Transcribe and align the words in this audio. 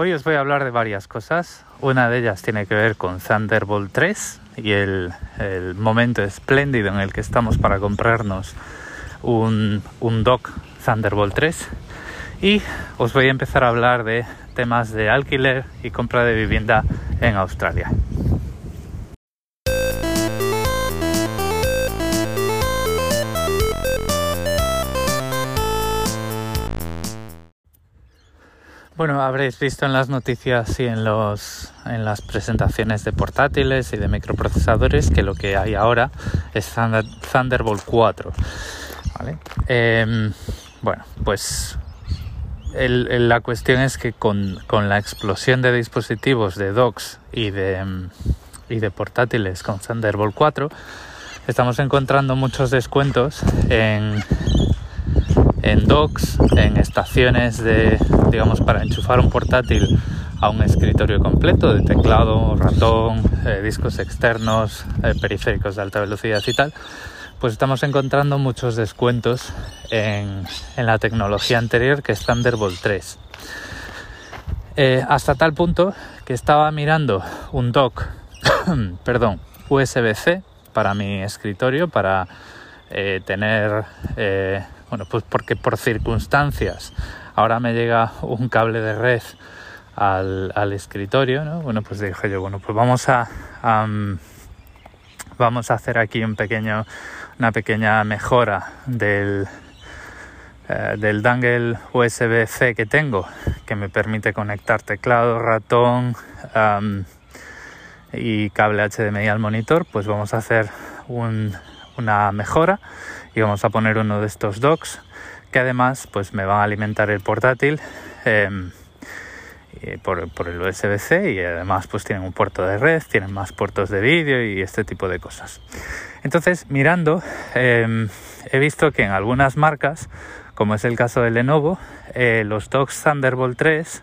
Hoy 0.00 0.12
os 0.12 0.22
voy 0.22 0.36
a 0.36 0.38
hablar 0.38 0.62
de 0.62 0.70
varias 0.70 1.08
cosas. 1.08 1.64
Una 1.80 2.08
de 2.08 2.18
ellas 2.18 2.40
tiene 2.40 2.66
que 2.66 2.74
ver 2.76 2.94
con 2.94 3.18
Thunderbolt 3.18 3.90
3 3.90 4.40
y 4.58 4.70
el, 4.70 5.12
momento 5.74 6.22
espléndido 6.22 6.86
en 6.86 7.00
el 7.00 7.12
que 7.12 7.20
estamos 7.20 7.58
para 7.58 7.80
comprarnos 7.80 8.54
un, 9.22 9.82
un 9.98 10.22
dock 10.22 10.50
Thunderbolt 10.84 11.34
3. 11.34 11.68
Y 12.42 12.62
os 12.98 13.12
voy 13.12 13.26
a 13.26 13.30
empezar 13.30 13.64
a 13.64 13.70
hablar 13.70 14.04
de 14.04 14.24
temas 14.54 14.92
de 14.92 15.10
alquiler 15.10 15.64
y 15.82 15.90
compra 15.90 16.22
de 16.22 16.36
vivienda 16.36 16.84
en 17.20 17.34
Australia. 17.34 17.90
Bueno, 28.98 29.22
habréis 29.22 29.56
visto 29.60 29.86
en 29.86 29.92
las 29.92 30.08
noticias 30.08 30.80
y 30.80 30.86
en, 30.86 31.04
los, 31.04 31.72
en 31.86 32.04
las 32.04 32.20
presentaciones 32.20 33.04
de 33.04 33.12
portátiles 33.12 33.92
y 33.92 33.96
de 33.96 34.08
microprocesadores 34.08 35.12
que 35.12 35.22
lo 35.22 35.36
que 35.36 35.56
hay 35.56 35.76
ahora 35.76 36.10
es 36.52 36.68
Thunderbolt 37.30 37.84
4. 37.84 38.32
Em, 39.68 40.32
bueno, 40.82 41.04
pues 41.22 41.78
la 42.74 43.40
cuestión 43.40 43.82
es 43.82 43.98
que 43.98 44.12
con, 44.12 44.58
la 44.68 44.98
explosión 44.98 45.62
de 45.62 45.72
dispositivos 45.72 46.56
de 46.56 46.72
docks 46.72 47.20
y 47.30 47.50
de, 47.50 48.08
y 48.68 48.80
de 48.80 48.90
portátiles 48.90 49.62
con 49.62 49.78
Thunderbolt 49.78 50.34
4, 50.34 50.70
estamos 51.46 51.78
encontrando 51.78 52.34
muchos 52.34 52.72
descuentos 52.72 53.44
en 53.68 54.24
en 55.70 55.86
docks, 55.86 56.38
en 56.56 56.78
estaciones 56.78 57.62
de, 57.62 57.98
digamos, 58.30 58.60
para 58.60 58.82
enchufar 58.82 59.20
un 59.20 59.28
portátil 59.28 59.98
a 60.40 60.48
un 60.48 60.62
escritorio 60.62 61.18
completo 61.18 61.74
de 61.74 61.82
teclado, 61.82 62.56
ratón, 62.56 63.22
eh, 63.44 63.60
discos 63.62 63.98
externos, 63.98 64.84
eh, 65.02 65.14
periféricos 65.20 65.76
de 65.76 65.82
alta 65.82 66.00
velocidad 66.00 66.40
y 66.46 66.54
tal, 66.54 66.72
pues 67.38 67.52
estamos 67.52 67.82
encontrando 67.82 68.38
muchos 68.38 68.76
descuentos 68.76 69.52
en, 69.90 70.44
la 70.76 70.98
tecnología 70.98 71.58
anterior 71.58 72.02
que 72.02 72.12
es 72.12 72.24
Thunderbolt 72.24 72.80
3. 72.80 73.18
Eh, 74.76 75.04
hasta 75.06 75.34
tal 75.34 75.52
punto 75.52 75.92
que 76.24 76.32
estaba 76.32 76.70
mirando 76.70 77.22
un 77.52 77.72
dock, 77.72 78.06
perdón, 79.04 79.40
USB-C 79.68 80.42
para 80.72 80.94
mi 80.94 81.22
escritorio, 81.22 81.88
para 81.88 82.26
tener 83.26 83.84
bueno, 84.90 85.04
pues 85.04 85.24
porque 85.28 85.56
por 85.56 85.76
circunstancias 85.76 86.92
ahora 87.34 87.60
me 87.60 87.74
llega 87.74 88.12
un 88.22 88.48
cable 88.48 88.80
de 88.80 88.94
red 88.94 89.22
al, 89.94 90.72
escritorio, 90.72 91.44
¿no? 91.44 91.60
Bueno, 91.60 91.82
pues 91.82 92.00
dije 92.00 92.30
yo, 92.30 92.40
bueno, 92.40 92.60
pues 92.60 92.74
vamos 92.74 93.08
a, 93.08 93.28
vamos 95.36 95.70
a 95.70 95.74
hacer 95.74 95.98
aquí 95.98 96.22
un 96.22 96.36
pequeño, 96.36 96.86
una 97.38 97.52
pequeña 97.52 98.04
mejora 98.04 98.72
del, 98.86 99.46
eh, 100.68 100.94
del 100.98 101.22
dangle 101.22 101.78
USB-C 101.92 102.74
que 102.74 102.86
tengo, 102.86 103.26
que 103.66 103.74
me 103.74 103.88
permite 103.88 104.32
conectar 104.32 104.82
teclado, 104.82 105.40
ratón 105.40 106.14
y 108.12 108.50
cable 108.50 108.88
HDMI 108.88 109.28
al 109.28 109.38
monitor, 109.38 109.84
pues 109.84 110.06
vamos 110.06 110.32
a 110.32 110.38
hacer 110.38 110.70
una 111.98 112.32
mejora 112.32 112.80
y 113.34 113.40
vamos 113.40 113.64
a 113.64 113.70
poner 113.70 113.98
uno 113.98 114.20
de 114.20 114.26
estos 114.26 114.60
docks 114.60 115.00
que 115.52 115.58
además 115.58 116.08
pues 116.10 116.32
me 116.32 116.44
va 116.44 116.60
a 116.60 116.64
alimentar 116.64 117.10
el 117.10 117.20
portátil 117.20 117.80
em, 118.24 118.70
por, 120.02 120.48
el 120.48 120.60
USB-C 120.60 121.32
y 121.32 121.40
además 121.40 121.86
pues 121.86 122.04
tienen 122.04 122.24
un 122.24 122.32
puerto 122.32 122.66
de 122.66 122.78
red, 122.78 123.02
tienen 123.10 123.32
más 123.32 123.52
puertos 123.52 123.90
de 123.90 124.00
vídeo 124.00 124.42
y 124.42 124.60
este 124.60 124.84
tipo 124.84 125.08
de 125.08 125.18
cosas. 125.18 125.60
Entonces 126.22 126.66
mirando 126.68 127.22
em, 127.54 128.08
he 128.50 128.58
visto 128.58 128.92
que 128.92 129.04
en 129.04 129.10
algunas 129.10 129.56
marcas, 129.56 130.08
como 130.54 130.74
es 130.74 130.84
el 130.84 130.96
caso 130.96 131.22
de 131.22 131.30
Lenovo, 131.30 131.78
eh, 132.14 132.44
los 132.46 132.70
docks 132.70 133.02
Thunderbolt 133.02 133.58
3 133.58 134.02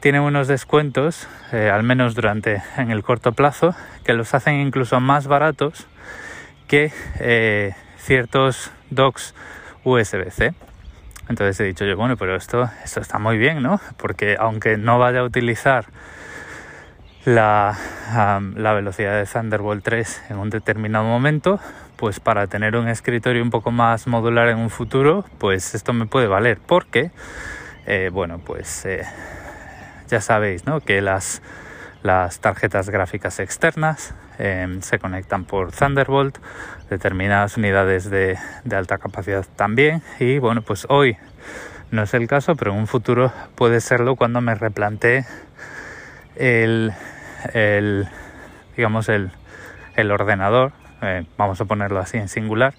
tienen 0.00 0.22
unos 0.22 0.48
descuentos, 0.48 1.28
eh, 1.52 1.70
al 1.70 1.84
menos 1.84 2.16
durante 2.16 2.62
en 2.76 2.90
el 2.90 3.04
corto 3.04 3.32
plazo, 3.32 3.74
que 4.04 4.14
los 4.14 4.34
hacen 4.34 4.54
incluso 4.56 4.98
más 4.98 5.28
baratos 5.28 5.86
que 6.72 6.90
eh, 7.20 7.74
ciertos 7.98 8.72
docks 8.88 9.34
USB-C. 9.84 10.54
Entonces 11.28 11.60
he 11.60 11.64
dicho 11.64 11.84
yo, 11.84 11.98
bueno, 11.98 12.16
pero 12.16 12.34
esto, 12.34 12.66
esto 12.82 12.98
está 12.98 13.18
muy 13.18 13.36
bien, 13.36 13.62
¿no? 13.62 13.78
Porque 13.98 14.36
aunque 14.40 14.78
no 14.78 14.98
vaya 14.98 15.20
a 15.20 15.24
utilizar 15.24 15.84
la, 17.26 17.76
la, 18.56 18.72
velocidad 18.72 19.18
de 19.18 19.26
Thunderbolt 19.26 19.84
3 19.84 20.22
en 20.30 20.38
un 20.38 20.48
determinado 20.48 21.04
momento, 21.04 21.60
pues 21.96 22.20
para 22.20 22.46
tener 22.46 22.74
un 22.76 22.88
escritorio 22.88 23.42
un 23.42 23.50
poco 23.50 23.70
más 23.70 24.06
modular 24.06 24.48
en 24.48 24.56
un 24.56 24.70
futuro, 24.70 25.26
pues 25.36 25.74
esto 25.74 25.92
me 25.92 26.06
puede 26.06 26.26
valer. 26.26 26.58
Porque, 26.66 27.10
eh, 27.84 28.08
bueno, 28.10 28.38
pues 28.38 28.86
eh, 28.86 29.04
ya 30.08 30.22
sabéis, 30.22 30.64
¿no? 30.64 30.80
Que 30.80 31.02
las, 31.02 31.42
las 32.02 32.40
tarjetas 32.40 32.88
gráficas 32.88 33.40
externas 33.40 34.14
Em, 34.38 34.80
se 34.80 34.98
conectan 34.98 35.44
por 35.44 35.72
Thunderbolt, 35.72 36.38
determinadas 36.88 37.56
unidades 37.56 38.08
de, 38.10 38.38
alta 38.70 38.98
capacidad 38.98 39.44
también. 39.56 40.02
Y 40.18 40.38
bueno 40.38 40.62
pues 40.62 40.86
hoy 40.88 41.16
no 41.90 42.02
es 42.02 42.14
el 42.14 42.26
caso 42.26 42.56
pero 42.56 42.72
en 42.72 42.78
un 42.78 42.86
futuro 42.86 43.32
puede 43.54 43.80
serlo 43.80 44.16
cuando 44.16 44.40
me 44.40 44.54
replantee 44.54 45.26
el, 46.36 46.92
digamos 48.74 49.08
el, 49.10 49.30
ordenador 50.10 50.72
eh, 51.02 51.24
vamos 51.36 51.60
a 51.60 51.66
ponerlo 51.66 52.00
así 52.00 52.16
en 52.16 52.28
singular 52.28 52.72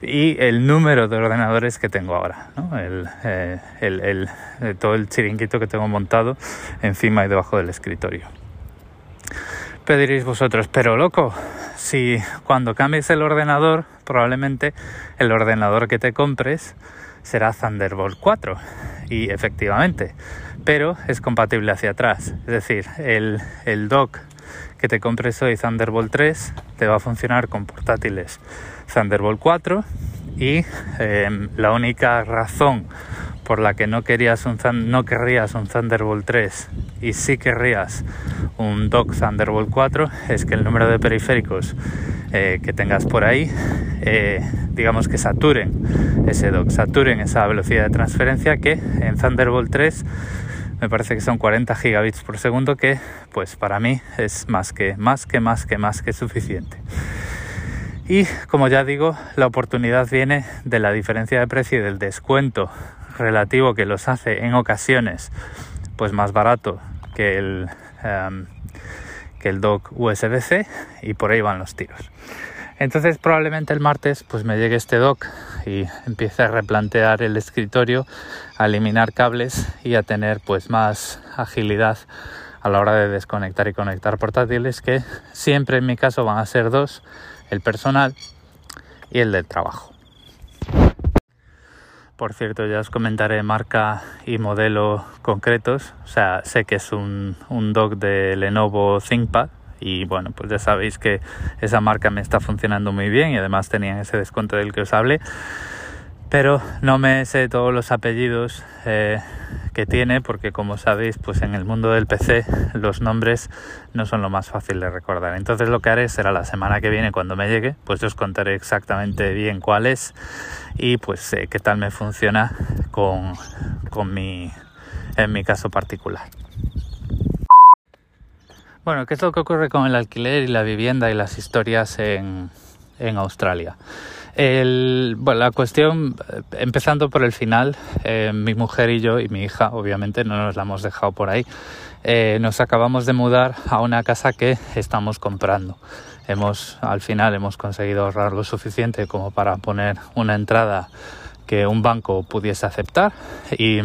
y 0.00 0.40
el 0.40 0.66
número 0.66 1.08
de 1.08 1.16
ordenadores 1.16 1.78
que 1.78 1.88
tengo 1.88 2.14
ahora, 2.14 2.50
eh, 3.24 3.58
todo 4.78 4.94
el 4.94 5.08
chiringuito 5.08 5.58
que 5.58 5.66
tengo 5.66 5.88
montado 5.88 6.36
encima 6.82 7.24
y 7.24 7.28
debajo 7.28 7.56
del 7.56 7.68
escritorio 7.68 8.28
pediréis 9.88 10.22
vosotros, 10.22 10.68
pero 10.68 10.98
loco, 10.98 11.32
si 11.76 12.18
cuando 12.44 12.74
cambies 12.74 13.08
el 13.08 13.22
ordenador, 13.22 13.86
probablemente 14.04 14.74
el 15.18 15.32
ordenador 15.32 15.88
que 15.88 15.98
te 15.98 16.12
compres 16.12 16.76
será 17.22 17.54
Thunderbolt 17.54 18.18
4. 18.20 18.54
Y 19.08 19.30
efectivamente, 19.30 20.14
pero 20.62 20.98
es 21.08 21.22
compatible 21.22 21.72
hacia 21.72 21.92
atrás. 21.92 22.34
Es 22.40 22.46
decir, 22.46 22.84
el, 22.98 23.40
el 23.64 23.88
dock 23.88 24.18
que 24.76 24.88
te 24.88 25.00
compres 25.00 25.40
hoy 25.40 25.56
Thunderbolt 25.56 26.12
3 26.12 26.52
te 26.76 26.86
va 26.86 26.96
a 26.96 27.00
funcionar 27.00 27.48
con 27.48 27.64
portátiles 27.64 28.40
Thunderbolt 28.92 29.40
4 29.40 29.84
y 30.36 30.66
em, 30.98 31.48
la 31.56 31.72
única 31.72 32.22
razón 32.24 32.86
por 33.48 33.60
la 33.60 33.72
que 33.72 33.86
no, 33.86 34.02
querías 34.02 34.44
un, 34.44 34.58
no 34.90 35.06
querrías 35.06 35.54
un 35.54 35.66
Thunderbolt 35.66 36.26
3 36.26 36.68
y 37.00 37.14
sí 37.14 37.38
querrías 37.38 38.04
un 38.58 38.90
dock 38.90 39.16
Thunderbolt 39.18 39.70
4 39.70 40.10
es 40.28 40.44
que 40.44 40.52
el 40.52 40.64
número 40.64 40.86
de 40.86 40.98
periféricos 40.98 41.74
eh, 42.34 42.60
que 42.62 42.74
tengas 42.74 43.06
por 43.06 43.24
ahí, 43.24 43.50
eh, 44.02 44.46
digamos 44.72 45.08
que 45.08 45.16
saturen 45.16 45.72
ese 46.28 46.50
dock, 46.50 46.68
saturen 46.68 47.20
esa 47.20 47.46
velocidad 47.46 47.84
de 47.84 47.90
transferencia 47.90 48.58
que 48.58 48.72
en 48.72 49.16
Thunderbolt 49.16 49.72
3 49.72 50.04
me 50.82 50.90
parece 50.90 51.14
que 51.14 51.22
son 51.22 51.38
40 51.38 51.74
gigabits 51.74 52.22
por 52.22 52.36
segundo 52.36 52.76
que 52.76 52.98
pues 53.32 53.56
para 53.56 53.80
mí 53.80 54.02
es 54.18 54.46
más 54.50 54.74
que 54.74 54.94
más 54.98 55.24
que 55.24 55.40
más 55.40 55.64
que 55.64 55.78
más 55.78 56.02
que 56.02 56.12
suficiente. 56.12 56.76
Y 58.10 58.24
como 58.48 58.68
ya 58.68 58.84
digo, 58.84 59.16
la 59.36 59.46
oportunidad 59.46 60.06
viene 60.10 60.44
de 60.64 60.80
la 60.80 60.92
diferencia 60.92 61.40
de 61.40 61.46
precio 61.46 61.78
y 61.78 61.82
del 61.82 61.98
descuento 61.98 62.70
relativo 63.18 63.74
que 63.74 63.86
los 63.86 64.08
hace 64.08 64.44
en 64.44 64.54
ocasiones 64.54 65.32
pues 65.96 66.12
más 66.12 66.32
barato 66.32 66.80
que 67.14 67.38
el, 67.38 67.68
em, 68.02 68.46
que 69.40 69.48
el 69.48 69.60
dock 69.60 69.90
USB-C 69.92 70.66
y 71.02 71.14
por 71.14 71.32
ahí 71.32 71.40
van 71.40 71.58
los 71.58 71.74
tiros. 71.74 72.10
Entonces 72.78 73.18
probablemente 73.18 73.72
el 73.72 73.80
martes 73.80 74.22
pues 74.22 74.44
me 74.44 74.56
llegue 74.56 74.76
este 74.76 74.96
dock 74.96 75.26
y 75.66 75.86
empiece 76.06 76.44
a 76.44 76.48
replantear 76.48 77.22
el 77.22 77.36
escritorio, 77.36 78.06
a 78.56 78.66
eliminar 78.66 79.12
cables 79.12 79.66
y 79.82 79.96
a 79.96 80.02
tener 80.02 80.40
pues 80.40 80.70
más 80.70 81.20
agilidad 81.36 81.98
a 82.60 82.68
la 82.68 82.80
hora 82.80 82.94
de 82.94 83.08
desconectar 83.08 83.66
y 83.68 83.74
conectar 83.74 84.18
portátiles 84.18 84.80
que 84.80 85.02
siempre 85.32 85.78
en 85.78 85.86
mi 85.86 85.96
caso 85.96 86.24
van 86.24 86.38
a 86.38 86.46
ser 86.46 86.70
dos, 86.70 87.02
el 87.50 87.60
personal 87.60 88.14
y 89.10 89.20
el 89.20 89.32
del 89.32 89.46
trabajo. 89.46 89.97
Por 92.18 92.34
cierto, 92.34 92.66
ya 92.66 92.80
os 92.80 92.90
comentaré 92.90 93.44
marca 93.44 94.02
y 94.26 94.38
modelo 94.38 95.04
concretos. 95.22 95.94
O 96.02 96.08
sea, 96.08 96.40
sé 96.42 96.64
que 96.64 96.74
es 96.74 96.90
un, 96.90 97.36
un 97.48 97.72
dock 97.72 97.94
de 97.94 98.34
Lenovo 98.34 98.98
ThinkPad 99.00 99.50
y 99.78 100.04
bueno, 100.04 100.32
pues 100.32 100.50
ya 100.50 100.58
sabéis 100.58 100.98
que 100.98 101.20
esa 101.60 101.80
marca 101.80 102.10
me 102.10 102.20
está 102.20 102.40
funcionando 102.40 102.90
muy 102.90 103.08
bien 103.08 103.30
y 103.30 103.38
además 103.38 103.68
tenían 103.68 103.98
ese 103.98 104.16
descuento 104.16 104.56
del 104.56 104.72
que 104.72 104.80
os 104.80 104.92
hablé. 104.92 105.20
Pero 106.28 106.60
no 106.82 106.98
me 106.98 107.24
sé 107.24 107.48
todos 107.48 107.72
los 107.72 107.92
apellidos 107.92 108.64
eh, 108.84 109.20
tiene, 109.86 110.20
porque 110.20 110.52
como 110.52 110.76
sabéis, 110.78 111.18
pues 111.18 111.42
en 111.42 111.54
el 111.54 111.64
mundo 111.64 111.90
del 111.90 112.06
PC 112.06 112.44
los 112.74 113.00
nombres 113.00 113.50
no 113.94 114.06
son 114.06 114.22
lo 114.22 114.30
más 114.30 114.48
fácil 114.48 114.80
de 114.80 114.90
recordar. 114.90 115.36
Entonces 115.36 115.68
lo 115.68 115.80
que 115.80 115.90
haré 115.90 116.08
será 116.08 116.32
la 116.32 116.44
semana 116.44 116.80
que 116.80 116.90
viene 116.90 117.12
cuando 117.12 117.36
me 117.36 117.48
llegue, 117.48 117.76
pues 117.84 118.02
os 118.02 118.14
contaré 118.14 118.54
exactamente 118.54 119.32
bien 119.32 119.60
cuál 119.60 119.86
es 119.86 120.14
y 120.76 120.96
pues 120.96 121.34
qué 121.50 121.58
tal 121.58 121.78
me 121.78 121.90
funciona 121.90 122.52
con, 122.90 123.34
con 123.90 124.12
mi, 124.14 124.50
en 125.16 125.32
mi 125.32 125.44
caso 125.44 125.70
particular. 125.70 126.28
Bueno, 128.84 129.04
¿qué 129.04 129.14
es 129.14 129.22
lo 129.22 129.32
que 129.32 129.40
ocurre 129.40 129.68
con 129.68 129.86
el 129.86 129.94
alquiler 129.94 130.44
y 130.44 130.46
la 130.46 130.62
vivienda 130.62 131.10
y 131.10 131.14
las 131.14 131.36
historias 131.36 131.98
en, 131.98 132.50
en 132.98 133.18
Australia? 133.18 133.76
Bueno, 134.38 135.40
la 135.40 135.50
cuestión, 135.50 136.14
eh, 136.32 136.42
empezando 136.52 137.10
por 137.10 137.24
el 137.24 137.32
final, 137.32 137.76
eh, 138.04 138.30
mi 138.32 138.54
mujer 138.54 138.88
y 138.90 139.00
yo 139.00 139.18
y 139.18 139.28
mi 139.28 139.42
hija, 139.42 139.70
obviamente, 139.72 140.22
no 140.22 140.36
nos 140.36 140.54
la 140.54 140.62
hemos 140.62 140.82
dejado 140.82 141.10
por 141.10 141.28
ahí, 141.28 141.44
eh, 142.04 142.38
nos 142.40 142.60
acabamos 142.60 143.04
de 143.04 143.14
mudar 143.14 143.56
a 143.68 143.80
una 143.80 144.04
casa 144.04 144.32
que 144.32 144.56
estamos 144.76 145.18
comprando. 145.18 145.76
Hemos, 146.28 146.78
al 146.82 147.00
final, 147.00 147.34
hemos 147.34 147.56
conseguido 147.56 148.04
ahorrar 148.04 148.32
lo 148.32 148.44
suficiente 148.44 149.08
como 149.08 149.32
para 149.32 149.56
poner 149.56 149.96
una 150.14 150.36
entrada 150.36 150.88
que 151.46 151.66
un 151.66 151.82
banco 151.82 152.22
pudiese 152.22 152.64
aceptar 152.64 153.12
y 153.50 153.80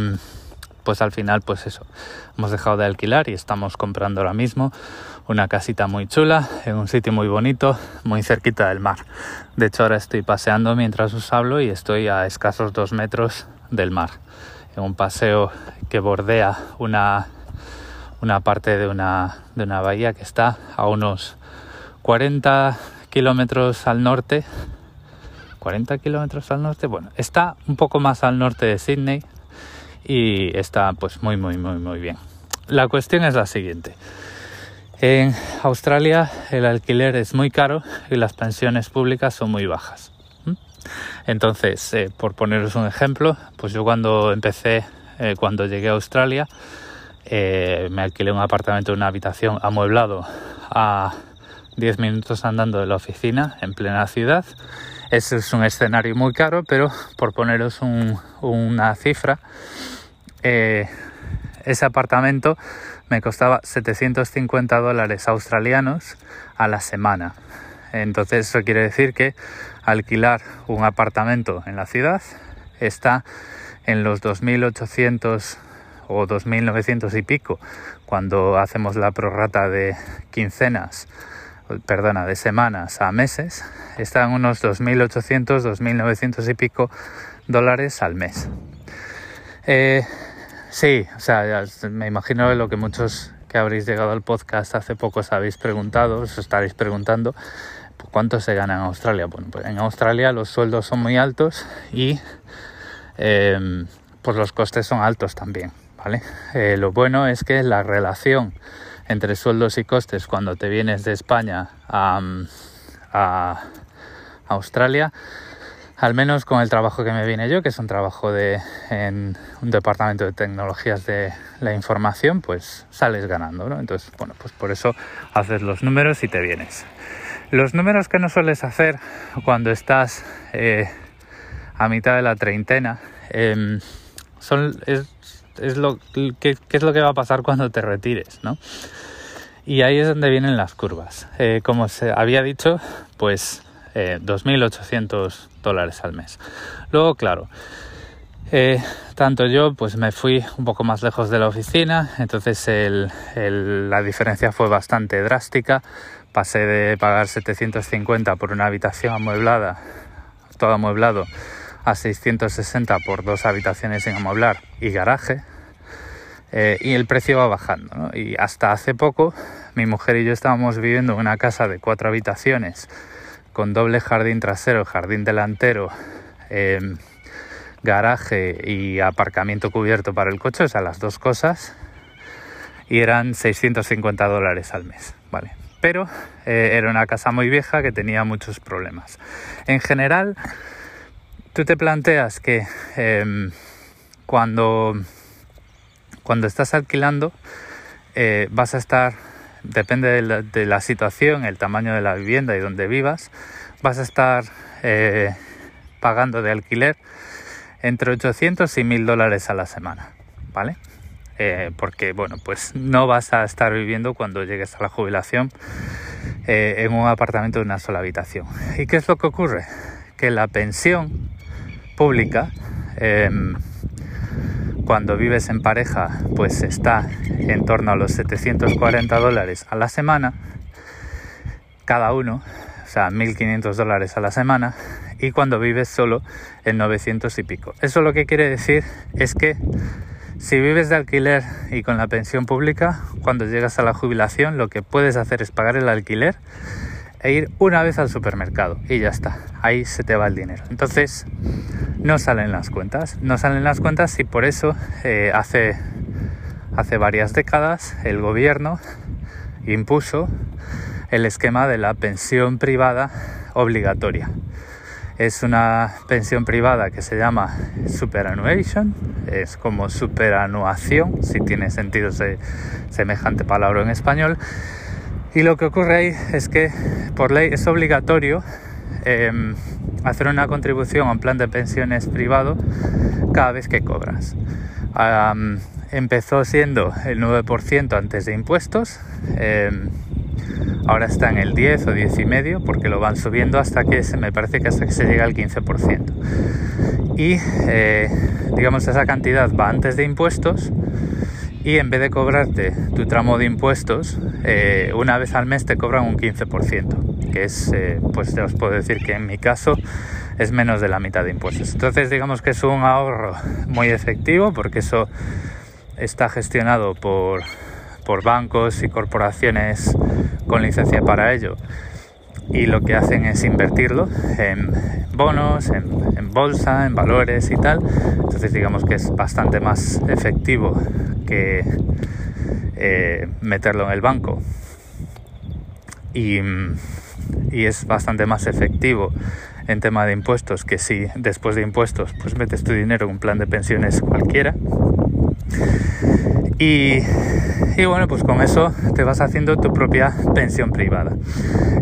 pues 0.83 1.01
al 1.01 1.11
final 1.11 1.41
pues 1.41 1.65
eso. 1.65 1.85
Hemos 2.37 2.51
dejado 2.51 2.77
de 2.77 2.85
alquilar 2.85 3.29
y 3.29 3.33
estamos 3.33 3.77
comprando 3.77 4.21
ahora 4.21 4.33
mismo 4.33 4.71
una 5.27 5.47
casita 5.47 5.87
muy 5.87 6.07
chula 6.07 6.47
en 6.65 6.75
un 6.75 6.87
sitio 6.87 7.13
muy 7.13 7.27
bonito 7.27 7.77
muy 8.03 8.23
cerquita 8.23 8.69
del 8.69 8.79
mar 8.79 8.97
de 9.55 9.67
hecho 9.67 9.83
ahora 9.83 9.97
estoy 9.97 10.21
paseando 10.21 10.75
mientras 10.75 11.13
os 11.13 11.31
hablo 11.33 11.61
y 11.61 11.69
estoy 11.69 12.07
a 12.07 12.25
escasos 12.25 12.73
dos 12.73 12.93
metros 12.93 13.47
del 13.71 13.91
mar 13.91 14.09
en 14.75 14.83
un 14.83 14.95
paseo 14.95 15.51
que 15.89 15.99
bordea 15.99 16.57
una 16.79 17.27
una 18.21 18.39
parte 18.39 18.77
de 18.77 18.87
una 18.87 19.37
de 19.55 19.63
una 19.63 19.81
bahía 19.81 20.13
que 20.13 20.23
está 20.23 20.57
a 20.75 20.87
unos 20.87 21.37
40 22.01 22.77
kilómetros 23.09 23.87
al 23.87 24.03
norte 24.03 24.43
40 25.59 25.97
kilómetros 25.99 26.51
al 26.51 26.61
norte 26.61 26.87
bueno 26.87 27.09
está 27.15 27.55
un 27.67 27.75
poco 27.75 27.99
más 27.99 28.23
al 28.23 28.39
norte 28.39 28.65
de 28.65 28.79
Sydney 28.79 29.23
y 30.05 30.57
está 30.57 30.93
pues 30.93 31.23
muy 31.23 31.37
muy 31.37 31.57
muy 31.57 31.77
muy 31.77 31.99
bien. 31.99 32.17
La 32.67 32.87
cuestión 32.87 33.23
es 33.23 33.35
la 33.35 33.45
siguiente. 33.45 33.95
En 35.05 35.35
Australia 35.63 36.31
el 36.49 36.65
alquiler 36.65 37.17
es 37.17 37.33
muy 37.33 37.51
caro 37.51 37.83
y 38.09 38.15
las 38.15 38.31
pensiones 38.31 38.89
públicas 38.89 39.33
son 39.33 39.51
muy 39.51 39.65
bajas. 39.65 40.13
Entonces, 41.27 41.93
eh, 41.93 42.09
por 42.15 42.35
poneros 42.35 42.75
un 42.75 42.87
ejemplo, 42.87 43.35
pues 43.57 43.73
yo 43.73 43.83
cuando 43.83 44.31
empecé, 44.31 44.85
eh, 45.19 45.35
cuando 45.37 45.65
llegué 45.65 45.89
a 45.89 45.91
Australia, 45.91 46.47
eh, 47.25 47.89
me 47.91 48.01
alquilé 48.01 48.31
un 48.31 48.39
apartamento 48.39 48.93
una 48.93 49.07
habitación 49.07 49.59
amueblado 49.61 50.25
a 50.69 51.13
10 51.75 51.99
minutos 51.99 52.45
andando 52.45 52.79
de 52.79 52.85
la 52.85 52.95
oficina 52.95 53.57
en 53.59 53.73
plena 53.73 54.07
ciudad. 54.07 54.45
Ese 55.11 55.35
es 55.35 55.51
un 55.51 55.65
escenario 55.65 56.15
muy 56.15 56.31
caro, 56.31 56.63
pero 56.63 56.89
por 57.17 57.33
poneros 57.33 57.81
una 58.39 58.95
cifra, 58.95 59.39
eh, 60.43 60.87
ese 61.65 61.85
apartamento 61.85 62.57
me 63.09 63.21
costaba 63.21 63.59
750 63.63 64.79
dólares 64.79 65.27
australianos 65.27 66.17
a 66.57 66.67
la 66.67 66.79
semana. 66.79 67.33
Entonces 67.91 68.49
eso 68.49 68.63
quiere 68.63 68.81
decir 68.81 69.13
que 69.13 69.35
alquilar 69.83 70.41
un 70.67 70.83
apartamento 70.83 71.63
en 71.65 71.75
la 71.75 71.85
ciudad 71.85 72.21
está 72.79 73.23
en 73.85 74.03
los 74.03 74.21
2.800 74.21 75.57
o 76.07 76.27
2.900 76.27 77.17
y 77.17 77.21
pico 77.21 77.59
cuando 78.05 78.57
hacemos 78.57 78.95
la 78.95 79.11
prorrata 79.11 79.69
de 79.69 79.95
quincenas, 80.31 81.07
perdona, 81.85 82.25
de 82.25 82.35
semanas 82.35 83.01
a 83.01 83.11
meses, 83.11 83.63
está 83.97 84.25
en 84.25 84.31
unos 84.31 84.63
2.800, 84.63 85.45
2.900 85.61 86.49
y 86.49 86.53
pico 86.53 86.91
dólares 87.47 88.01
al 88.01 88.15
mes. 88.15 88.49
Eh, 89.65 90.03
Sí, 90.73 91.05
o 91.15 91.19
sea, 91.19 91.65
me 91.91 92.07
imagino 92.07 92.51
lo 92.55 92.67
que 92.67 92.77
muchos 92.77 93.31
que 93.47 93.59
habréis 93.59 93.85
llegado 93.85 94.11
al 94.11 94.23
podcast 94.23 94.73
hace 94.73 94.95
poco 94.95 95.19
os 95.19 95.31
habéis 95.31 95.55
preguntado, 95.55 96.21
os 96.21 96.39
estaréis 96.39 96.73
preguntando, 96.73 97.35
pues, 97.95 98.09
¿cuánto 98.11 98.39
se 98.39 98.55
gana 98.55 98.73
en 98.73 98.79
Australia? 98.79 99.27
Bueno, 99.27 99.49
pues 99.51 99.67
en 99.67 99.77
Australia 99.77 100.31
los 100.31 100.49
sueldos 100.49 100.87
son 100.87 100.97
muy 100.97 101.15
altos 101.15 101.63
y 101.91 102.19
em, 103.19 103.85
pues 104.23 104.35
los 104.35 104.51
costes 104.51 104.87
son 104.87 105.03
altos 105.03 105.35
también, 105.35 105.71
¿vale? 105.95 106.23
Eh, 106.55 106.75
lo 106.79 106.91
bueno 106.91 107.27
es 107.27 107.43
que 107.43 107.61
la 107.61 107.83
relación 107.83 108.55
entre 109.07 109.35
sueldos 109.35 109.77
y 109.77 109.83
costes 109.83 110.25
cuando 110.25 110.55
te 110.55 110.69
vienes 110.69 111.03
de 111.03 111.11
España 111.11 111.69
a, 111.87 112.19
a 113.13 113.63
Australia 114.47 115.13
al 115.97 116.13
menos 116.13 116.45
con 116.45 116.61
el 116.61 116.69
trabajo 116.69 117.03
que 117.03 117.11
me 117.11 117.25
viene 117.25 117.49
yo, 117.49 117.61
que 117.61 117.69
es 117.69 117.79
un 117.79 117.87
trabajo 117.87 118.31
de, 118.31 118.59
en 118.89 119.37
un 119.61 119.71
departamento 119.71 120.25
de 120.25 120.33
tecnologías 120.33 121.05
de 121.05 121.31
la 121.59 121.73
información, 121.73 122.41
pues 122.41 122.85
sales 122.89 123.27
ganando, 123.27 123.69
¿no? 123.69 123.79
Entonces, 123.79 124.11
bueno, 124.17 124.33
pues 124.37 124.51
por 124.53 124.71
eso 124.71 124.95
haces 125.33 125.61
los 125.61 125.83
números 125.83 126.23
y 126.23 126.27
te 126.27 126.39
vienes. 126.41 126.85
Los 127.51 127.73
números 127.73 128.09
que 128.09 128.17
no 128.17 128.29
sueles 128.29 128.63
hacer 128.63 128.95
cuando 129.45 129.69
estás 129.69 130.25
eh, 130.53 130.89
a 131.75 131.87
mitad 131.87 132.15
de 132.15 132.23
la 132.23 132.35
treintena 132.35 132.99
em, 133.29 133.79
son, 134.39 134.75
es, 134.87 135.77
lo, 135.77 135.99
que, 136.39 136.57
es 136.71 136.83
lo 136.83 136.93
que 136.93 137.01
va 137.01 137.09
a 137.09 137.13
pasar 137.13 137.43
cuando 137.43 137.69
te 137.69 137.81
retires, 137.81 138.39
¿no? 138.43 138.57
Y 139.65 139.83
ahí 139.83 139.99
es 139.99 140.07
donde 140.07 140.29
vienen 140.29 140.57
las 140.57 140.73
curvas. 140.73 141.27
Eh, 141.39 141.61
como 141.63 141.87
se 141.87 142.11
había 142.11 142.41
dicho, 142.41 142.81
pues 143.17 143.61
2.800 143.93 145.45
eh, 145.45 145.52
dólares 145.63 146.01
al 146.03 146.13
mes. 146.13 146.39
Luego, 146.91 147.15
claro, 147.15 147.49
eh, 148.51 148.79
tanto 149.15 149.47
yo 149.47 149.73
pues 149.73 149.95
me 149.95 150.11
fui 150.11 150.45
un 150.59 150.65
poco 150.65 150.83
más 150.83 151.01
lejos 151.01 151.31
de 151.31 151.39
la 151.39 151.47
oficina, 151.47 152.11
entonces 152.19 152.69
la 153.35 154.03
diferencia 154.03 154.51
fue 154.51 154.69
bastante 154.69 155.23
drástica. 155.23 155.81
Pasé 156.31 156.59
de 156.59 156.97
pagar 156.97 157.27
750 157.27 158.35
por 158.35 158.51
una 158.51 158.67
habitación 158.67 159.13
amueblada, 159.15 159.81
todo 160.59 160.71
amueblado, 160.71 161.25
a 161.83 161.95
660 161.95 162.99
por 162.99 163.23
dos 163.23 163.47
habitaciones 163.47 164.03
sin 164.03 164.15
amueblar 164.15 164.57
y 164.79 164.91
garaje. 164.91 165.41
Eh, 166.51 166.77
y 166.81 166.93
el 166.93 167.07
precio 167.07 167.39
va 167.39 167.47
bajando. 167.47 168.11
Y 168.13 168.35
hasta 168.37 168.71
hace 168.71 168.93
poco 168.93 169.33
mi 169.73 169.87
mujer 169.87 170.17
y 170.17 170.25
yo 170.25 170.31
estábamos 170.31 170.77
viviendo 170.77 171.13
en 171.13 171.19
una 171.19 171.37
casa 171.37 171.67
de 171.67 171.79
cuatro 171.79 172.09
habitaciones 172.09 172.87
con 173.53 173.73
doble 173.73 174.01
jardín 174.01 174.39
trasero, 174.39 174.83
jardín 174.83 175.23
delantero, 175.23 175.89
em, 176.49 176.97
garaje 177.83 178.57
y 178.63 178.99
aparcamiento 178.99 179.69
cubierto 179.69 180.13
para 180.13 180.31
el 180.31 180.39
coche, 180.39 180.63
o 180.63 180.67
sea, 180.67 180.81
las 180.81 180.99
dos 180.99 181.19
cosas, 181.19 181.75
y 182.89 182.99
eran 182.99 183.35
650 183.35 184.27
dólares 184.27 184.73
al 184.73 184.83
mes, 184.83 185.13
¿vale? 185.31 185.51
Pero 185.81 186.09
eh, 186.45 186.71
era 186.73 186.89
una 186.89 187.05
casa 187.05 187.31
muy 187.31 187.49
vieja 187.49 187.81
que 187.81 187.91
tenía 187.91 188.23
muchos 188.23 188.59
problemas. 188.59 189.19
En 189.67 189.79
general, 189.79 190.35
tú 191.53 191.65
te 191.65 191.77
planteas 191.77 192.39
que 192.39 192.65
em, 192.95 193.51
cuando, 194.25 194.95
cuando 196.23 196.47
estás 196.47 196.73
alquilando, 196.73 197.33
eh, 198.15 198.47
vas 198.51 198.73
a 198.73 198.77
estar 198.77 199.13
depende 199.63 200.21
de 200.43 200.65
la, 200.65 200.81
situación, 200.81 201.45
el 201.45 201.57
tamaño 201.57 201.93
de 201.93 202.01
la 202.01 202.15
vivienda 202.15 202.55
y 202.55 202.59
donde 202.59 202.87
vivas, 202.87 203.31
vas 203.81 203.97
a 203.99 204.03
estar 204.03 204.43
eh, 204.83 205.35
pagando 205.99 206.41
de 206.41 206.51
alquiler 206.51 206.97
entre 207.81 208.11
800 208.11 208.77
y 208.77 208.83
1000 208.83 209.05
dólares 209.05 209.49
a 209.49 209.53
la 209.53 209.65
semana, 209.65 210.09
¿vale? 210.53 210.77
Eh, 211.39 211.71
porque, 211.75 212.13
bueno, 212.13 212.37
pues 212.43 212.75
no 212.75 213.07
vas 213.07 213.33
a 213.33 213.43
estar 213.43 213.73
viviendo 213.73 214.13
cuando 214.13 214.43
llegues 214.43 214.75
a 214.75 214.83
la 214.83 214.89
jubilación 214.89 215.49
eh, 216.47 216.75
en 216.79 216.93
un 216.93 217.07
apartamento 217.07 217.59
de 217.59 217.65
una 217.65 217.79
sola 217.79 217.99
habitación. 217.99 218.45
¿Y 218.77 218.85
qué 218.85 218.97
es 218.97 219.07
lo 219.07 219.17
que 219.17 219.27
ocurre? 219.27 219.65
Que 220.15 220.29
la 220.29 220.47
pensión 220.47 221.29
pública 221.97 222.51
em, 222.97 223.55
cuando 224.85 225.17
vives 225.17 225.49
en 225.49 225.61
pareja, 225.61 226.09
pues 226.35 226.61
está 226.61 227.07
en 227.27 227.65
torno 227.65 227.91
a 227.91 227.95
los 227.95 228.11
740 228.13 229.17
dólares 229.19 229.65
a 229.69 229.75
la 229.75 229.89
semana, 229.89 230.33
cada 231.85 232.13
uno, 232.13 232.41
o 232.83 232.87
sea, 232.87 233.09
1.500 233.09 233.73
dólares 233.75 234.17
a 234.17 234.21
la 234.21 234.31
semana, 234.31 234.75
y 235.19 235.31
cuando 235.31 235.59
vives 235.59 235.89
solo 235.89 236.21
en 236.65 236.77
900 236.77 237.37
y 237.39 237.43
pico. 237.43 237.73
Eso 237.81 238.01
lo 238.01 238.13
que 238.13 238.25
quiere 238.25 238.49
decir 238.49 238.83
es 239.13 239.35
que 239.35 239.55
si 240.37 240.59
vives 240.59 240.89
de 240.89 240.95
alquiler 240.95 241.43
y 241.71 241.83
con 241.83 241.97
la 241.97 242.07
pensión 242.07 242.45
pública, 242.45 242.99
cuando 243.21 243.45
llegas 243.45 243.79
a 243.79 243.83
la 243.83 243.93
jubilación, 243.93 244.57
lo 244.57 244.67
que 244.67 244.81
puedes 244.81 245.15
hacer 245.15 245.41
es 245.41 245.51
pagar 245.51 245.77
el 245.77 245.87
alquiler 245.87 246.35
e 247.23 247.31
ir 247.31 247.51
una 247.57 247.81
vez 247.83 247.97
al 247.99 248.09
supermercado 248.09 248.77
y 248.89 248.99
ya 248.99 249.09
está, 249.09 249.37
ahí 249.61 249.85
se 249.85 250.03
te 250.03 250.15
va 250.15 250.27
el 250.27 250.35
dinero. 250.35 250.63
Entonces 250.69 251.25
no 251.99 252.19
salen 252.19 252.51
las 252.51 252.69
cuentas, 252.69 253.17
no 253.21 253.37
salen 253.37 253.63
las 253.63 253.79
cuentas 253.79 254.19
y 254.19 254.25
por 254.25 254.45
eso 254.45 254.75
eh, 255.03 255.31
hace, 255.33 255.77
hace 256.75 256.97
varias 256.97 257.33
décadas 257.33 257.95
el 258.03 258.19
gobierno 258.19 258.79
impuso 259.65 260.27
el 261.11 261.25
esquema 261.25 261.67
de 261.67 261.77
la 261.77 261.93
pensión 261.93 262.57
privada 262.57 263.09
obligatoria. 263.53 264.29
Es 265.17 265.43
una 265.43 265.93
pensión 266.07 266.43
privada 266.43 266.89
que 266.89 267.03
se 267.03 267.17
llama 267.17 267.55
superannuation, 267.87 268.95
es 269.31 269.57
como 269.57 269.89
superanuación, 269.89 271.23
si 271.23 271.39
tiene 271.39 271.69
sentido 271.69 272.09
semejante 272.89 273.45
palabra 273.45 273.83
en 273.83 273.89
español. 273.91 274.37
Y 275.35 275.41
lo 275.41 275.57
que 275.57 275.65
ocurre 275.65 275.95
ahí 275.95 276.15
es 276.31 276.47
que 276.47 276.71
por 277.15 277.31
ley 277.31 277.49
es 277.51 277.65
obligatorio 277.67 278.43
em, 279.05 279.55
hacer 280.03 280.27
una 280.27 280.47
contribución 280.47 281.07
a 281.07 281.11
un 281.11 281.19
plan 281.19 281.37
de 281.37 281.47
pensiones 281.47 282.07
privado 282.07 282.57
cada 283.33 283.51
vez 283.51 283.67
que 283.67 283.81
cobras. 283.81 284.35
empezó 285.91 286.43
siendo 286.45 286.91
el 287.05 287.19
9% 287.19 287.97
antes 287.97 288.25
de 288.25 288.33
impuestos. 288.33 288.99
Em, 289.37 289.89
ahora 290.87 291.05
está 291.05 291.29
en 291.29 291.37
el 291.37 291.53
10 291.53 291.87
o 291.87 291.93
10 291.93 292.19
y 292.19 292.25
medio 292.25 292.63
porque 292.63 292.89
lo 292.89 292.99
van 292.99 293.15
subiendo 293.15 293.59
hasta 293.59 293.85
que 293.85 294.03
se 294.03 294.17
me 294.17 294.31
parece 294.31 294.59
que 294.59 294.67
hasta 294.67 294.85
que 294.85 294.91
se 294.91 295.05
llega 295.05 295.23
al 295.23 295.33
15% 295.33 296.13
y 297.17 297.37
eh, 297.67 298.09
digamos 298.55 298.87
esa 298.87 299.05
cantidad 299.05 299.51
va 299.53 299.69
antes 299.69 299.95
de 299.95 300.03
impuestos 300.03 300.71
y 301.63 301.77
en 301.77 301.89
vez 301.89 302.01
de 302.01 302.09
cobrarte 302.09 302.73
tu 302.95 303.05
tramo 303.05 303.37
de 303.37 303.45
impuestos 303.45 304.17
eh, 304.43 304.91
una 304.95 305.17
vez 305.17 305.33
al 305.33 305.45
mes 305.45 305.65
te 305.65 305.77
cobran 305.77 306.05
un 306.05 306.17
15% 306.17 307.31
que 307.31 307.43
es 307.43 307.71
eh, 307.73 307.99
pues 308.13 308.33
ya 308.35 308.45
os 308.45 308.53
puedo 308.53 308.73
decir 308.73 308.97
que 308.97 309.13
en 309.13 309.25
mi 309.25 309.37
caso 309.37 309.75
es 310.37 310.51
menos 310.51 310.81
de 310.81 310.87
la 310.87 310.99
mitad 310.99 311.23
de 311.23 311.31
impuestos. 311.31 311.73
Entonces 311.73 312.09
digamos 312.09 312.41
que 312.41 312.51
es 312.51 312.63
un 312.63 312.81
ahorro 312.81 313.35
muy 313.67 313.89
efectivo 313.89 314.51
porque 314.51 314.79
eso 314.79 315.07
está 315.97 316.29
gestionado 316.29 316.95
por 316.95 317.43
por 318.05 318.23
bancos 318.23 318.83
y 318.83 318.89
corporaciones 318.89 319.95
con 320.47 320.61
licencia 320.61 321.01
para 321.01 321.33
ello 321.33 321.55
y 322.49 322.65
lo 322.65 322.81
que 322.81 322.95
hacen 322.95 323.25
es 323.25 323.43
invertirlo 323.43 324.07
en 324.37 324.71
bonos, 325.15 325.69
en, 325.69 326.31
bolsa, 326.31 326.85
en 326.85 326.95
valores 326.95 327.51
y 327.51 327.55
tal. 327.55 327.79
Entonces 328.15 328.53
digamos 328.53 328.85
que 328.85 328.95
es 328.95 329.11
bastante 329.11 329.59
más 329.59 330.01
efectivo 330.07 330.79
que 331.27 331.63
eh, 332.75 333.27
meterlo 333.41 333.85
en 333.85 333.91
el 333.91 334.01
banco. 334.01 334.41
Y, 336.13 336.39
y, 337.51 337.65
es 337.65 337.85
bastante 337.85 338.25
más 338.25 338.45
efectivo 338.45 339.11
en 339.67 339.79
tema 339.79 340.05
de 340.05 340.13
impuestos 340.13 340.63
que 340.63 340.77
si 340.77 341.07
después 341.15 341.55
de 341.55 341.63
impuestos 341.63 342.13
pues 342.21 342.37
metes 342.37 342.63
tu 342.63 342.71
dinero 342.73 343.05
en 343.05 343.13
un 343.13 343.19
plan 343.19 343.39
de 343.39 343.47
pensiones 343.47 344.01
cualquiera. 344.01 344.53
Y, 346.59 346.99
bueno, 347.85 348.07
pues 348.07 348.23
con 348.23 348.41
eso 348.41 348.71
te 348.95 349.03
vas 349.03 349.21
haciendo 349.21 349.57
tu 349.57 349.73
propia 349.73 350.13
pensión 350.33 350.71
privada. 350.71 351.11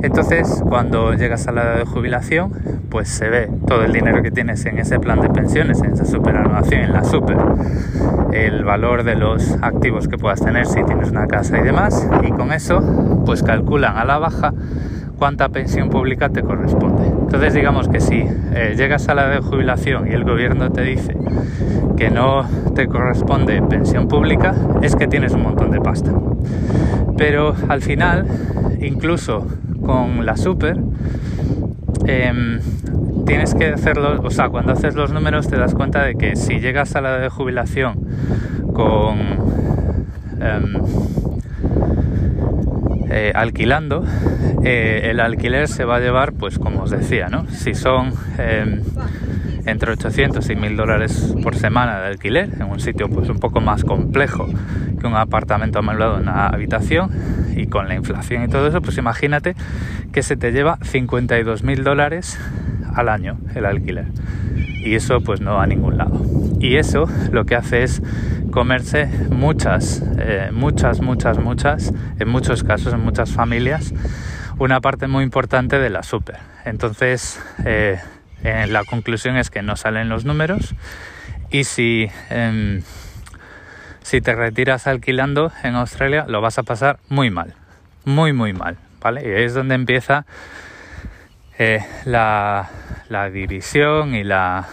Entonces, 0.02 0.64
cuando 0.68 1.14
llegas 1.14 1.48
a 1.48 1.52
la 1.52 1.64
edad 1.64 1.78
de 1.78 1.86
jubilación, 1.86 2.54
pues 2.90 3.10
se 3.10 3.30
ve 3.30 3.50
todo 3.68 3.84
el 3.84 3.94
dinero 3.94 4.22
que 4.22 4.32
tienes 4.32 4.66
en 4.66 4.80
ese 4.80 5.00
plan 5.00 5.22
de 5.22 5.30
pensiones, 5.30 5.82
en 5.82 5.94
esa 5.94 6.06
superanuación, 6.06 6.82
en 6.82 6.94
la 6.94 7.04
super, 7.04 7.38
el 8.34 8.64
valor 8.64 9.04
de 9.04 9.16
los 9.16 9.58
activos 9.62 10.08
que 10.08 10.18
puedas 10.18 10.42
tener 10.42 10.66
si 10.66 10.84
tienes 10.84 11.12
una 11.12 11.28
casa 11.28 11.58
y 11.58 11.62
demás, 11.62 12.08
y 12.24 12.32
con 12.32 12.52
eso, 12.52 13.24
pues 13.26 13.44
calculan 13.44 13.98
a 13.98 14.06
la 14.06 14.18
baja 14.18 14.54
cuánta 15.22 15.50
pensión 15.50 15.92
pública 15.92 16.30
te 16.30 16.42
corresponde. 16.42 17.06
Entonces 17.06 17.54
digamos 17.54 17.88
que 17.88 18.00
si 18.00 18.26
eh, 18.56 18.74
llegas 18.76 19.08
a 19.08 19.14
la 19.14 19.28
de 19.28 19.38
jubilación 19.38 20.08
y 20.10 20.16
el 20.16 20.24
gobierno 20.24 20.72
te 20.72 20.82
dice 20.82 21.16
que 21.96 22.10
no 22.10 22.44
te 22.74 22.88
corresponde 22.88 23.62
pensión 23.62 24.08
pública, 24.08 24.56
es 24.82 24.96
que 24.96 25.06
tienes 25.06 25.34
un 25.34 25.44
montón 25.44 25.70
de 25.70 25.80
pasta. 25.80 26.12
Pero 27.20 27.54
al 27.70 27.84
final, 27.84 28.26
incluso 28.82 29.46
con 29.86 30.26
la 30.26 30.38
super, 30.38 30.80
em, 32.08 32.60
tienes 33.28 33.54
que 33.54 33.68
hacerlo, 33.68 34.24
o 34.24 34.32
sea, 34.32 34.50
cuando 34.50 34.74
haces 34.74 34.96
los 34.96 35.14
números 35.14 35.48
te 35.48 35.56
das 35.56 35.76
cuenta 35.76 36.02
de 36.04 36.16
que 36.16 36.36
si 36.36 36.60
llegas 36.60 36.96
a 36.96 37.02
la 37.02 37.20
de 37.20 37.30
jubilación 37.30 38.08
con... 38.74 39.20
Em, 40.42 41.31
eh, 43.12 43.32
alquilando, 43.36 44.06
eh, 44.64 45.10
el 45.12 45.20
alquiler 45.20 45.68
se 45.68 45.86
va 45.86 45.98
a 45.98 46.00
llevar, 46.00 46.34
pues 46.34 46.58
como 46.58 46.84
os 46.84 46.92
decía, 46.92 47.28
¿no? 47.28 47.48
Si 47.50 47.74
son 47.74 48.14
em, 48.38 48.82
entre 49.66 49.92
800 49.92 50.50
y 50.50 50.56
1000 50.56 50.78
dólares 50.78 51.36
por 51.44 51.56
semana 51.56 52.00
de 52.00 52.08
alquiler, 52.08 52.50
en 52.60 52.64
un 52.64 52.80
sitio 52.80 53.10
pues 53.10 53.30
un 53.30 53.40
poco 53.40 53.62
más 53.62 53.84
complejo 53.84 54.48
que 55.00 55.08
un 55.08 55.16
apartamento 55.16 55.80
amueblado 55.80 56.16
en 56.18 56.24
una 56.24 56.48
habitación, 56.48 57.12
y 57.56 57.68
con 57.68 57.88
la 57.88 57.96
inflación 57.96 58.44
y 58.44 58.48
todo 58.48 58.68
eso, 58.68 58.82
pues 58.82 58.98
imagínate 58.98 59.56
que 60.12 60.24
se 60.24 60.36
te 60.36 60.52
lleva 60.52 60.78
52 60.82 61.64
mil 61.64 61.84
dólares 61.84 62.40
al 62.94 63.10
año 63.10 63.38
el 63.56 63.66
alquiler. 63.66 64.06
Y 64.56 64.96
eso 64.96 65.22
pues 65.22 65.42
no 65.42 65.56
va 65.56 65.64
a 65.64 65.68
ningún 65.68 65.98
lado. 65.98 66.22
Y 66.60 66.78
eso 66.78 67.08
lo 67.32 67.46
que 67.46 67.56
hace 67.56 67.84
es 67.84 68.02
comerse 68.52 69.08
muchas, 69.30 70.04
eh, 70.20 70.50
muchas, 70.52 71.02
muchas, 71.02 71.40
muchas, 71.40 71.92
en 72.20 72.28
muchos 72.28 72.64
casos, 72.64 72.94
en 72.94 73.00
muchas 73.00 73.32
familias, 73.32 73.94
una 74.60 74.82
parte 74.82 75.08
muy 75.08 75.24
importante 75.24 75.80
de 75.80 75.90
la 75.90 76.04
super. 76.04 76.38
Entonces, 76.66 77.42
eh, 77.66 78.00
la 78.44 78.84
conclusión 78.84 79.38
es 79.38 79.50
que 79.50 79.62
no 79.62 79.76
salen 79.76 80.10
los 80.10 80.26
números 80.26 80.76
y 81.50 81.64
si, 81.64 82.10
em, 82.30 82.82
si 84.02 84.22
te 84.22 84.36
retiras 84.36 84.88
alquilando 84.88 85.52
en 85.64 85.76
Australia 85.76 86.26
lo 86.28 86.42
vas 86.42 86.58
a 86.58 86.64
pasar 86.64 87.00
muy 87.10 87.30
mal, 87.30 87.54
muy, 88.06 88.34
muy 88.34 88.54
mal, 88.54 88.78
¿vale? 89.02 89.28
Y 89.28 89.44
es 89.44 89.54
donde 89.54 89.76
empieza 89.76 90.26
eh, 91.58 91.86
la, 92.06 92.70
la, 93.10 93.30
división 93.30 94.16
y 94.16 94.24
la 94.24 94.68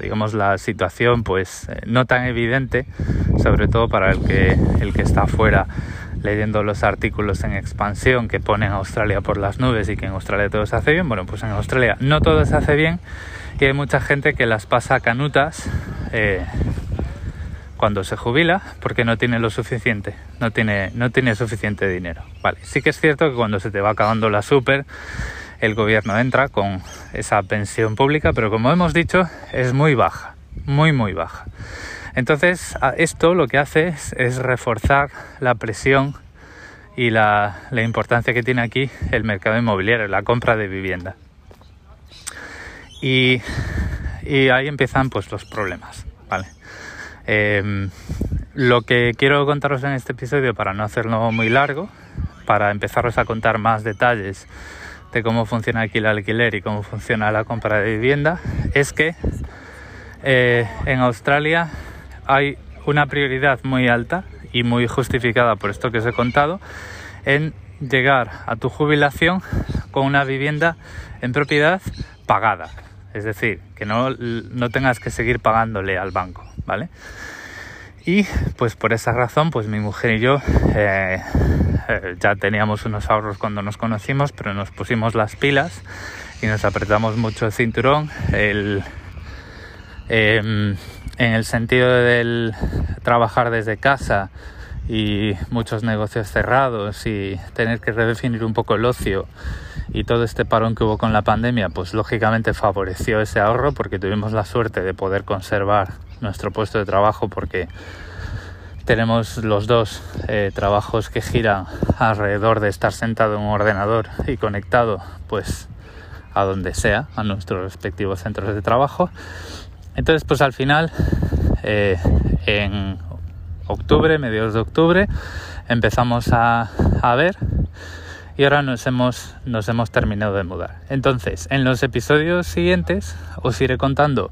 digamos 0.00 0.34
la 0.34 0.58
situación 0.58 1.22
pues 1.22 1.68
eh, 1.68 1.80
no 1.86 2.04
tan 2.06 2.24
evidente 2.24 2.86
sobre 3.42 3.68
todo 3.68 3.88
para 3.88 4.12
el 4.12 4.24
que 4.24 4.56
el 4.80 4.92
que 4.92 5.02
está 5.02 5.22
afuera 5.22 5.66
leyendo 6.22 6.62
los 6.62 6.82
artículos 6.82 7.44
en 7.44 7.52
expansión 7.52 8.28
que 8.28 8.40
ponen 8.40 8.72
Australia 8.72 9.20
por 9.20 9.36
las 9.36 9.60
nubes 9.60 9.88
y 9.88 9.96
que 9.96 10.06
en 10.06 10.12
Australia 10.12 10.48
todo 10.48 10.64
se 10.64 10.74
hace 10.74 10.92
bien. 10.92 11.08
Bueno 11.08 11.26
pues 11.26 11.42
en 11.42 11.50
Australia 11.50 11.96
no 12.00 12.20
todo 12.20 12.44
se 12.46 12.56
hace 12.56 12.74
bien 12.74 12.98
y 13.60 13.64
hay 13.66 13.72
mucha 13.72 14.00
gente 14.00 14.34
que 14.34 14.46
las 14.46 14.66
pasa 14.66 15.00
canutas 15.00 15.68
eh, 16.12 16.44
cuando 17.76 18.04
se 18.04 18.16
jubila 18.16 18.62
porque 18.80 19.04
no 19.04 19.18
tiene 19.18 19.38
lo 19.38 19.50
suficiente 19.50 20.14
no 20.40 20.50
tiene 20.50 20.90
no 20.94 21.10
tiene 21.10 21.34
suficiente 21.34 21.88
dinero. 21.88 22.22
Vale 22.42 22.58
sí 22.62 22.80
que 22.80 22.90
es 22.90 22.98
cierto 22.98 23.28
que 23.28 23.36
cuando 23.36 23.60
se 23.60 23.70
te 23.70 23.80
va 23.80 23.90
acabando 23.90 24.30
la 24.30 24.42
super 24.42 24.86
el 25.64 25.74
gobierno 25.74 26.18
entra 26.18 26.48
con 26.48 26.82
esa 27.12 27.42
pensión 27.42 27.96
pública, 27.96 28.32
pero 28.32 28.50
como 28.50 28.70
hemos 28.70 28.92
dicho, 28.92 29.28
es 29.52 29.72
muy 29.72 29.94
baja, 29.94 30.34
muy, 30.66 30.92
muy 30.92 31.12
baja. 31.12 31.46
Entonces, 32.14 32.76
esto 32.96 33.34
lo 33.34 33.48
que 33.48 33.58
hace 33.58 33.88
es, 33.88 34.36
reforzar 34.36 35.10
la 35.40 35.54
presión 35.54 36.14
y 36.96 37.10
la, 37.10 37.56
importancia 37.72 38.34
que 38.34 38.42
tiene 38.42 38.62
aquí 38.62 38.90
el 39.10 39.24
mercado 39.24 39.58
inmobiliario, 39.58 40.06
la 40.06 40.22
compra 40.22 40.54
de 40.56 40.68
vivienda. 40.68 41.16
Y, 43.00 43.40
ahí 44.52 44.68
empiezan 44.68 45.10
pues 45.10 45.30
los 45.32 45.44
problemas. 45.44 46.06
Em, 47.26 47.90
lo 48.52 48.82
que 48.82 49.12
quiero 49.16 49.46
contaros 49.46 49.82
en 49.82 49.92
este 49.92 50.12
episodio, 50.12 50.52
para 50.54 50.74
no 50.74 50.84
hacerlo 50.84 51.32
muy 51.32 51.48
largo, 51.48 51.88
para 52.44 52.70
empezaros 52.70 53.16
a 53.16 53.24
contar 53.24 53.56
más 53.56 53.82
detalles 53.82 54.46
cómo 55.22 55.46
funciona 55.46 55.82
aquí 55.82 55.98
el 55.98 56.06
alquiler 56.06 56.54
y 56.54 56.62
cómo 56.62 56.82
funciona 56.82 57.30
la 57.30 57.44
compra 57.44 57.80
de 57.80 57.92
vivienda 57.92 58.40
es 58.74 58.92
que 58.92 59.14
eh, 60.22 60.68
en 60.86 61.00
Australia 61.00 61.70
hay 62.26 62.58
una 62.86 63.06
prioridad 63.06 63.60
muy 63.62 63.88
alta 63.88 64.24
y 64.52 64.62
muy 64.62 64.86
justificada 64.86 65.56
por 65.56 65.70
esto 65.70 65.90
que 65.90 65.98
os 65.98 66.06
he 66.06 66.12
contado 66.12 66.60
en 67.24 67.54
llegar 67.80 68.30
a 68.46 68.56
tu 68.56 68.68
jubilación 68.68 69.42
con 69.90 70.06
una 70.06 70.24
vivienda 70.24 70.76
en 71.20 71.32
propiedad 71.32 71.80
pagada. 72.26 72.70
Es 73.12 73.24
decir, 73.24 73.60
que 73.76 73.84
no, 73.84 74.10
no 74.10 74.70
tengas 74.70 74.98
que 74.98 75.10
seguir 75.10 75.40
pagándole 75.40 75.98
al 75.98 76.10
banco, 76.10 76.44
¿vale? 76.66 76.88
Y 78.06 78.24
pues 78.56 78.76
por 78.76 78.92
esa 78.92 79.12
razón, 79.12 79.50
pues 79.50 79.66
mi 79.66 79.80
mujer 79.80 80.16
y 80.16 80.20
yo 80.20 80.36
eh, 80.74 81.22
eh, 81.88 82.16
ya 82.20 82.34
teníamos 82.34 82.84
unos 82.84 83.08
ahorros 83.08 83.38
cuando 83.38 83.62
nos 83.62 83.78
conocimos, 83.78 84.32
pero 84.32 84.52
nos 84.52 84.70
pusimos 84.70 85.14
las 85.14 85.36
pilas 85.36 85.82
y 86.42 86.46
nos 86.46 86.64
apretamos 86.66 87.16
mucho 87.16 87.46
el 87.46 87.52
cinturón. 87.52 88.10
El, 88.32 88.84
em, 90.10 90.76
en 91.16 91.32
el 91.32 91.44
sentido 91.46 91.90
del 91.90 92.52
trabajar 93.02 93.50
desde 93.50 93.78
casa 93.78 94.30
y 94.88 95.32
muchos 95.50 95.82
negocios 95.82 96.28
cerrados 96.28 97.06
y 97.06 97.40
tener 97.54 97.80
que 97.80 97.92
redefinir 97.92 98.44
un 98.44 98.52
poco 98.52 98.74
el 98.74 98.84
ocio 98.84 99.26
y 99.92 100.04
todo 100.04 100.24
este 100.24 100.44
parón 100.44 100.74
que 100.74 100.84
hubo 100.84 100.98
con 100.98 101.12
la 101.12 101.22
pandemia, 101.22 101.68
pues 101.68 101.94
lógicamente 101.94 102.52
favoreció 102.54 103.20
ese 103.20 103.40
ahorro 103.40 103.72
porque 103.72 103.98
tuvimos 103.98 104.32
la 104.32 104.44
suerte 104.44 104.82
de 104.82 104.94
poder 104.94 105.24
conservar 105.24 105.92
nuestro 106.20 106.50
puesto 106.50 106.78
de 106.78 106.84
trabajo 106.84 107.28
porque 107.28 107.68
tenemos 108.84 109.38
los 109.38 109.66
dos 109.66 110.02
eh, 110.28 110.50
trabajos 110.54 111.08
que 111.08 111.22
giran 111.22 111.66
alrededor 111.98 112.60
de 112.60 112.68
estar 112.68 112.92
sentado 112.92 113.36
en 113.36 113.42
un 113.42 113.52
ordenador 113.52 114.08
y 114.26 114.36
conectado 114.36 115.00
pues 115.28 115.68
a 116.34 116.44
donde 116.44 116.74
sea, 116.74 117.08
a 117.16 117.22
nuestros 117.22 117.62
respectivos 117.62 118.20
centros 118.20 118.54
de 118.54 118.60
trabajo. 118.60 119.08
Entonces 119.96 120.24
pues 120.24 120.42
al 120.42 120.52
final 120.52 120.92
eh, 121.62 121.98
en 122.46 122.98
octubre, 123.66 124.18
mediados 124.18 124.54
de 124.54 124.60
octubre, 124.60 125.08
empezamos 125.68 126.28
a, 126.32 126.70
ver 127.16 127.36
y 128.36 128.44
ahora 128.44 128.62
nos 128.62 128.86
hemos, 128.86 129.36
nos 129.44 129.68
hemos 129.68 129.90
terminado 129.90 130.34
de 130.34 130.44
mudar. 130.44 130.80
Entonces, 130.88 131.46
en 131.50 131.64
los 131.64 131.82
episodios 131.82 132.46
siguientes 132.46 133.16
os 133.42 133.60
iré 133.60 133.78
contando 133.78 134.30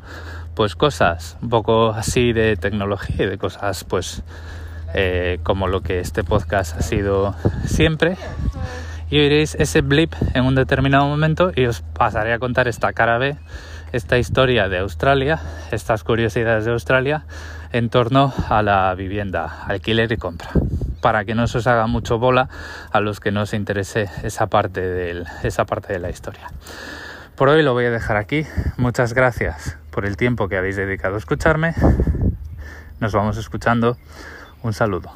pues 0.55 0.75
cosas 0.77 1.39
un 1.41 1.49
poco 1.49 1.91
así 1.91 2.33
de 2.33 2.57
tecnología 2.57 3.25
y 3.25 3.29
de 3.29 3.39
cosas 3.39 3.85
pues 3.85 4.23
eh, 4.95 5.39
como 5.43 5.69
lo 5.69 5.81
que 5.81 6.01
este 6.01 6.25
podcast 6.25 6.77
ha 6.77 6.83
sido 6.83 7.35
siempre 7.65 8.19
y 9.13 9.19
oiréis 9.19 9.55
ese 9.55 9.83
blip 9.83 10.15
en 10.35 10.45
un 10.45 10.55
determinado 10.55 11.07
momento 11.07 11.53
y 11.55 11.67
os 11.67 11.83
pasaré 11.83 12.33
a 12.33 12.39
contar 12.39 12.67
esta 12.67 12.95
cara 12.95 13.19
B, 13.19 13.37
esta 13.93 14.17
historia 14.17 14.69
de 14.69 14.79
Australia, 14.79 15.41
estas 15.71 16.03
curiosidades 16.03 16.65
de 16.65 16.73
Australia 16.73 17.27
en 17.73 17.89
torno 17.89 18.33
a 18.49 18.63
la 18.63 18.95
vivienda, 18.95 19.65
alquiler 19.67 20.13
y 20.13 20.17
compra, 20.17 20.51
para 21.01 21.25
que 21.25 21.35
no 21.35 21.47
se 21.47 21.59
os 21.59 21.67
haga 21.67 21.87
mucho 21.87 22.19
bola 22.19 22.49
a 22.91 23.01
los 23.01 23.19
que 23.19 23.33
no 23.33 23.43
os 23.43 23.55
interese 23.55 24.09
esa 24.23 24.47
parte, 24.47 25.25
esa 25.43 25.65
parte 25.65 25.93
de 25.93 25.99
la 25.99 26.11
historia. 26.11 26.49
Por 27.37 27.49
hoy 27.49 27.63
lo 27.63 27.73
voy 27.73 27.87
a 27.87 27.91
dejar 27.91 28.19
aquí. 28.19 28.47
Muchas 28.77 29.15
gracias 29.15 29.79
por 29.91 30.05
el 30.05 30.17
tiempo 30.17 30.49
que 30.49 30.57
habéis 30.57 30.77
dedicado 30.77 31.15
a 31.15 31.19
escucharme. 31.19 31.75
Nos 33.01 33.13
vamos 33.13 33.39
escuchando. 33.39 33.97
Un 34.63 34.75
saludo. 34.75 35.11